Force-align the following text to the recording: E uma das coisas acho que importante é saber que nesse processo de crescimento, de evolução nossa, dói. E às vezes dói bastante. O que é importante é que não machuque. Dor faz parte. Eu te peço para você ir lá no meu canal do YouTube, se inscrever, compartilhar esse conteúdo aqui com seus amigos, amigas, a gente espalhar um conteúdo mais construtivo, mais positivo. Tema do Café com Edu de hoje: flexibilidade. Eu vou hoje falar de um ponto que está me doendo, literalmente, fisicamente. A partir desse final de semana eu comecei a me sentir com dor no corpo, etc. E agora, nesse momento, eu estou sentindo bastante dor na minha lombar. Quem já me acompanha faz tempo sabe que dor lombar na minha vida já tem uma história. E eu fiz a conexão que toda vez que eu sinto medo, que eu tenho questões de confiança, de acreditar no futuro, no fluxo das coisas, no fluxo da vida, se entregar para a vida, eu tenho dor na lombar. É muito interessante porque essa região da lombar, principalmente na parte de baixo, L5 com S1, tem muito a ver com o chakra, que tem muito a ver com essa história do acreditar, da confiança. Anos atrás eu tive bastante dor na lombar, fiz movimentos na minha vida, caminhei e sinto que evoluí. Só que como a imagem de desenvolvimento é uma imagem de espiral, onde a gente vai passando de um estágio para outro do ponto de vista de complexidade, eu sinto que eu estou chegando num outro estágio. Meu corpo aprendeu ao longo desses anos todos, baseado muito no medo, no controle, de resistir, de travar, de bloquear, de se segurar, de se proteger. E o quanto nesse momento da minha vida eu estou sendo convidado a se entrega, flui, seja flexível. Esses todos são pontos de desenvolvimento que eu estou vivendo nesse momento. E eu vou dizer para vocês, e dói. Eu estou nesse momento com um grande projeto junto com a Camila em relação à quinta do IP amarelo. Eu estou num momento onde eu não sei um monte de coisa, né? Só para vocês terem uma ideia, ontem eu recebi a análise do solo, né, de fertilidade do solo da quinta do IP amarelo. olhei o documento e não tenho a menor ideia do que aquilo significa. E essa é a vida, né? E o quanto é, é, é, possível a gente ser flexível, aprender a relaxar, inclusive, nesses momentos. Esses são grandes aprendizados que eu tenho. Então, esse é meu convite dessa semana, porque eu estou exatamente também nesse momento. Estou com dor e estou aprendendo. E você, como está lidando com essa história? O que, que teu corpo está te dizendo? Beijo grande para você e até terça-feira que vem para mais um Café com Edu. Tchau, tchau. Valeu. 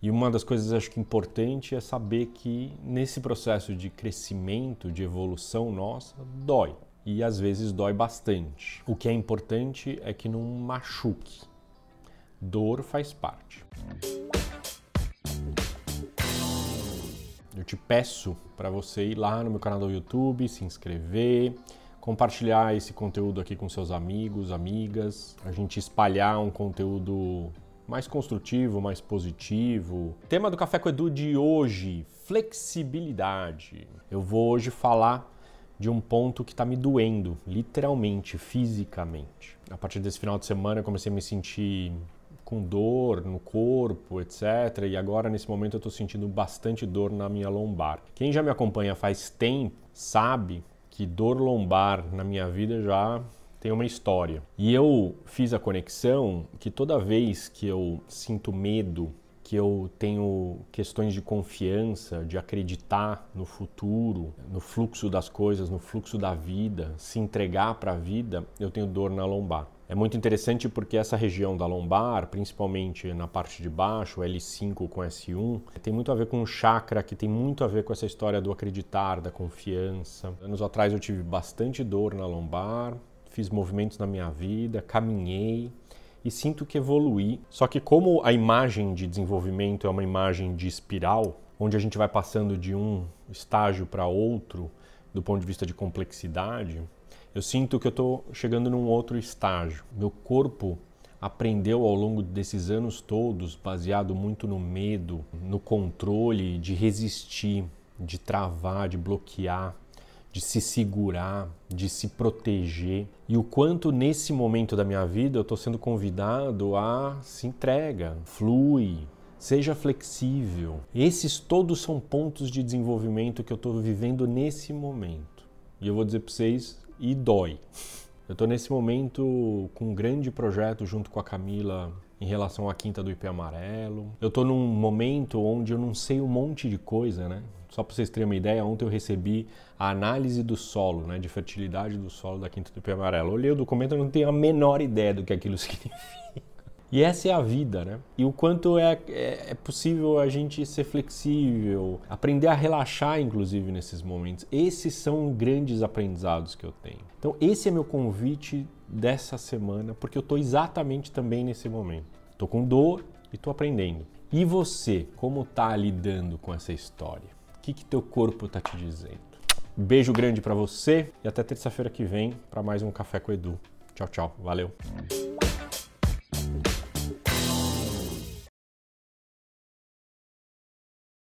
E 0.00 0.12
uma 0.12 0.30
das 0.30 0.44
coisas 0.44 0.72
acho 0.72 0.92
que 0.92 1.00
importante 1.00 1.74
é 1.74 1.80
saber 1.80 2.26
que 2.26 2.72
nesse 2.84 3.20
processo 3.20 3.74
de 3.74 3.90
crescimento, 3.90 4.92
de 4.92 5.02
evolução 5.02 5.72
nossa, 5.72 6.14
dói. 6.36 6.76
E 7.04 7.20
às 7.24 7.40
vezes 7.40 7.72
dói 7.72 7.92
bastante. 7.92 8.80
O 8.86 8.94
que 8.94 9.08
é 9.08 9.12
importante 9.12 9.98
é 10.04 10.12
que 10.12 10.28
não 10.28 10.40
machuque. 10.40 11.40
Dor 12.40 12.84
faz 12.84 13.12
parte. 13.12 13.64
Eu 17.56 17.64
te 17.64 17.76
peço 17.76 18.36
para 18.56 18.70
você 18.70 19.04
ir 19.04 19.18
lá 19.18 19.42
no 19.42 19.50
meu 19.50 19.58
canal 19.58 19.80
do 19.80 19.90
YouTube, 19.90 20.48
se 20.48 20.64
inscrever, 20.64 21.56
compartilhar 22.00 22.76
esse 22.76 22.92
conteúdo 22.92 23.40
aqui 23.40 23.56
com 23.56 23.68
seus 23.68 23.90
amigos, 23.90 24.52
amigas, 24.52 25.36
a 25.44 25.50
gente 25.50 25.80
espalhar 25.80 26.38
um 26.38 26.50
conteúdo 26.50 27.50
mais 27.88 28.06
construtivo, 28.06 28.82
mais 28.82 29.00
positivo. 29.00 30.14
Tema 30.28 30.50
do 30.50 30.56
Café 30.56 30.78
com 30.78 30.90
Edu 30.90 31.10
de 31.10 31.36
hoje: 31.36 32.06
flexibilidade. 32.26 33.88
Eu 34.10 34.20
vou 34.20 34.50
hoje 34.50 34.70
falar 34.70 35.34
de 35.78 35.88
um 35.88 35.98
ponto 35.98 36.44
que 36.44 36.52
está 36.52 36.66
me 36.66 36.76
doendo, 36.76 37.38
literalmente, 37.46 38.36
fisicamente. 38.36 39.56
A 39.70 39.78
partir 39.78 40.00
desse 40.00 40.18
final 40.18 40.38
de 40.38 40.44
semana 40.44 40.80
eu 40.80 40.84
comecei 40.84 41.10
a 41.10 41.14
me 41.14 41.22
sentir 41.22 41.92
com 42.44 42.62
dor 42.62 43.24
no 43.24 43.38
corpo, 43.38 44.20
etc. 44.20 44.84
E 44.88 44.96
agora, 44.96 45.30
nesse 45.30 45.48
momento, 45.48 45.74
eu 45.74 45.78
estou 45.78 45.92
sentindo 45.92 46.28
bastante 46.28 46.84
dor 46.84 47.10
na 47.10 47.28
minha 47.28 47.48
lombar. 47.48 48.02
Quem 48.14 48.32
já 48.32 48.42
me 48.42 48.50
acompanha 48.50 48.94
faz 48.94 49.30
tempo 49.30 49.76
sabe 49.92 50.62
que 50.90 51.06
dor 51.06 51.40
lombar 51.40 52.04
na 52.12 52.24
minha 52.24 52.48
vida 52.48 52.82
já 52.82 53.22
tem 53.60 53.72
uma 53.72 53.84
história. 53.84 54.42
E 54.56 54.72
eu 54.72 55.16
fiz 55.24 55.52
a 55.52 55.58
conexão 55.58 56.46
que 56.58 56.70
toda 56.70 56.98
vez 56.98 57.48
que 57.48 57.66
eu 57.66 58.00
sinto 58.06 58.52
medo, 58.52 59.12
que 59.42 59.56
eu 59.56 59.90
tenho 59.98 60.58
questões 60.70 61.14
de 61.14 61.22
confiança, 61.22 62.22
de 62.24 62.36
acreditar 62.36 63.30
no 63.34 63.46
futuro, 63.46 64.34
no 64.50 64.60
fluxo 64.60 65.08
das 65.08 65.28
coisas, 65.28 65.70
no 65.70 65.78
fluxo 65.78 66.18
da 66.18 66.34
vida, 66.34 66.92
se 66.98 67.18
entregar 67.18 67.76
para 67.76 67.92
a 67.92 67.96
vida, 67.96 68.46
eu 68.60 68.70
tenho 68.70 68.86
dor 68.86 69.10
na 69.10 69.24
lombar. 69.24 69.66
É 69.88 69.94
muito 69.94 70.18
interessante 70.18 70.68
porque 70.68 70.98
essa 70.98 71.16
região 71.16 71.56
da 71.56 71.64
lombar, 71.64 72.26
principalmente 72.26 73.10
na 73.14 73.26
parte 73.26 73.62
de 73.62 73.70
baixo, 73.70 74.20
L5 74.20 74.86
com 74.86 75.00
S1, 75.00 75.62
tem 75.80 75.94
muito 75.94 76.12
a 76.12 76.14
ver 76.14 76.26
com 76.26 76.42
o 76.42 76.46
chakra, 76.46 77.02
que 77.02 77.16
tem 77.16 77.26
muito 77.26 77.64
a 77.64 77.66
ver 77.66 77.84
com 77.84 77.94
essa 77.94 78.04
história 78.04 78.42
do 78.42 78.52
acreditar, 78.52 79.18
da 79.18 79.30
confiança. 79.30 80.34
Anos 80.42 80.60
atrás 80.60 80.92
eu 80.92 81.00
tive 81.00 81.22
bastante 81.22 81.82
dor 81.82 82.12
na 82.12 82.26
lombar, 82.26 82.98
fiz 83.38 83.50
movimentos 83.50 83.96
na 83.98 84.06
minha 84.06 84.28
vida, 84.30 84.82
caminhei 84.82 85.70
e 86.24 86.30
sinto 86.30 86.66
que 86.66 86.76
evoluí. 86.76 87.40
Só 87.48 87.68
que 87.68 87.78
como 87.78 88.20
a 88.24 88.32
imagem 88.32 88.94
de 88.94 89.06
desenvolvimento 89.06 89.86
é 89.86 89.90
uma 89.90 90.02
imagem 90.02 90.56
de 90.56 90.66
espiral, 90.66 91.40
onde 91.56 91.76
a 91.76 91.78
gente 91.78 91.96
vai 91.96 92.08
passando 92.08 92.58
de 92.58 92.74
um 92.74 93.04
estágio 93.30 93.86
para 93.86 94.08
outro 94.08 94.68
do 95.14 95.22
ponto 95.22 95.38
de 95.38 95.46
vista 95.46 95.64
de 95.64 95.72
complexidade, 95.72 96.82
eu 97.32 97.40
sinto 97.40 97.78
que 97.78 97.86
eu 97.86 97.90
estou 97.90 98.24
chegando 98.32 98.68
num 98.68 98.86
outro 98.88 99.16
estágio. 99.16 99.84
Meu 99.96 100.10
corpo 100.10 100.76
aprendeu 101.20 101.84
ao 101.84 101.94
longo 101.94 102.22
desses 102.24 102.70
anos 102.70 103.00
todos, 103.00 103.54
baseado 103.54 104.16
muito 104.16 104.48
no 104.48 104.58
medo, 104.58 105.24
no 105.32 105.60
controle, 105.60 106.58
de 106.58 106.74
resistir, 106.74 107.64
de 108.00 108.18
travar, 108.18 108.88
de 108.88 108.98
bloquear, 108.98 109.76
de 110.32 110.40
se 110.40 110.60
segurar, 110.60 111.48
de 111.68 111.88
se 111.88 112.08
proteger. 112.08 113.06
E 113.28 113.36
o 113.36 113.42
quanto 113.42 113.90
nesse 113.90 114.32
momento 114.32 114.76
da 114.76 114.84
minha 114.84 115.04
vida 115.06 115.38
eu 115.38 115.42
estou 115.42 115.56
sendo 115.56 115.78
convidado 115.78 116.76
a 116.76 117.18
se 117.22 117.46
entrega, 117.46 118.16
flui, 118.24 118.98
seja 119.38 119.74
flexível. 119.74 120.80
Esses 120.94 121.38
todos 121.38 121.80
são 121.80 122.00
pontos 122.00 122.50
de 122.50 122.62
desenvolvimento 122.62 123.44
que 123.44 123.52
eu 123.52 123.56
estou 123.56 123.80
vivendo 123.80 124.26
nesse 124.26 124.72
momento. 124.72 125.46
E 125.80 125.88
eu 125.88 125.94
vou 125.94 126.04
dizer 126.04 126.20
para 126.20 126.32
vocês, 126.32 126.78
e 126.98 127.14
dói. 127.14 127.58
Eu 128.28 128.34
estou 128.34 128.46
nesse 128.46 128.70
momento 128.70 129.70
com 129.74 129.86
um 129.86 129.94
grande 129.94 130.30
projeto 130.30 130.84
junto 130.84 131.10
com 131.10 131.18
a 131.18 131.24
Camila 131.24 131.90
em 132.20 132.26
relação 132.26 132.68
à 132.68 132.74
quinta 132.74 133.02
do 133.02 133.10
IP 133.10 133.26
amarelo. 133.26 134.12
Eu 134.20 134.28
estou 134.28 134.44
num 134.44 134.66
momento 134.66 135.42
onde 135.42 135.72
eu 135.72 135.78
não 135.78 135.94
sei 135.94 136.20
um 136.20 136.26
monte 136.26 136.68
de 136.68 136.76
coisa, 136.76 137.26
né? 137.26 137.42
Só 137.70 137.82
para 137.82 137.94
vocês 137.94 138.10
terem 138.10 138.26
uma 138.26 138.36
ideia, 138.36 138.62
ontem 138.62 138.84
eu 138.84 138.90
recebi 138.90 139.46
a 139.78 139.88
análise 139.88 140.42
do 140.42 140.58
solo, 140.58 141.06
né, 141.06 141.18
de 141.18 141.28
fertilidade 141.28 141.96
do 141.96 142.10
solo 142.10 142.38
da 142.38 142.50
quinta 142.50 142.70
do 142.70 142.78
IP 142.78 142.90
amarelo. 142.90 143.32
olhei 143.32 143.50
o 143.50 143.56
documento 143.56 143.94
e 143.94 143.98
não 143.98 144.10
tenho 144.10 144.28
a 144.28 144.32
menor 144.32 144.82
ideia 144.82 145.14
do 145.14 145.24
que 145.24 145.32
aquilo 145.32 145.56
significa. 145.58 145.96
E 146.90 147.02
essa 147.02 147.28
é 147.28 147.32
a 147.32 147.40
vida, 147.40 147.84
né? 147.84 147.98
E 148.16 148.24
o 148.24 148.32
quanto 148.32 148.78
é, 148.78 148.98
é, 149.08 149.50
é, 149.50 149.54
possível 149.54 150.18
a 150.18 150.28
gente 150.28 150.64
ser 150.64 150.84
flexível, 150.84 152.00
aprender 152.08 152.46
a 152.46 152.54
relaxar, 152.54 153.20
inclusive, 153.20 153.70
nesses 153.70 154.02
momentos. 154.02 154.46
Esses 154.50 154.94
são 154.94 155.30
grandes 155.32 155.82
aprendizados 155.82 156.54
que 156.54 156.64
eu 156.64 156.72
tenho. 156.72 157.00
Então, 157.18 157.36
esse 157.40 157.68
é 157.68 157.70
meu 157.70 157.84
convite 157.84 158.66
dessa 158.88 159.36
semana, 159.36 159.92
porque 159.92 160.16
eu 160.16 160.20
estou 160.20 160.38
exatamente 160.38 161.12
também 161.12 161.44
nesse 161.44 161.68
momento. 161.68 162.06
Estou 162.32 162.48
com 162.48 162.64
dor 162.64 163.04
e 163.30 163.36
estou 163.36 163.50
aprendendo. 163.50 164.06
E 164.32 164.44
você, 164.44 165.06
como 165.16 165.42
está 165.42 165.76
lidando 165.76 166.38
com 166.38 166.54
essa 166.54 166.72
história? 166.72 167.28
O 167.56 167.60
que, 167.60 167.74
que 167.74 167.84
teu 167.84 168.00
corpo 168.00 168.46
está 168.46 168.60
te 168.60 168.76
dizendo? 168.78 169.28
Beijo 169.76 170.12
grande 170.12 170.40
para 170.40 170.54
você 170.54 171.10
e 171.22 171.28
até 171.28 171.42
terça-feira 171.42 171.90
que 171.90 172.04
vem 172.04 172.34
para 172.50 172.62
mais 172.62 172.82
um 172.82 172.90
Café 172.90 173.20
com 173.20 173.30
Edu. 173.30 173.58
Tchau, 173.94 174.08
tchau. 174.08 174.36
Valeu. 174.42 174.72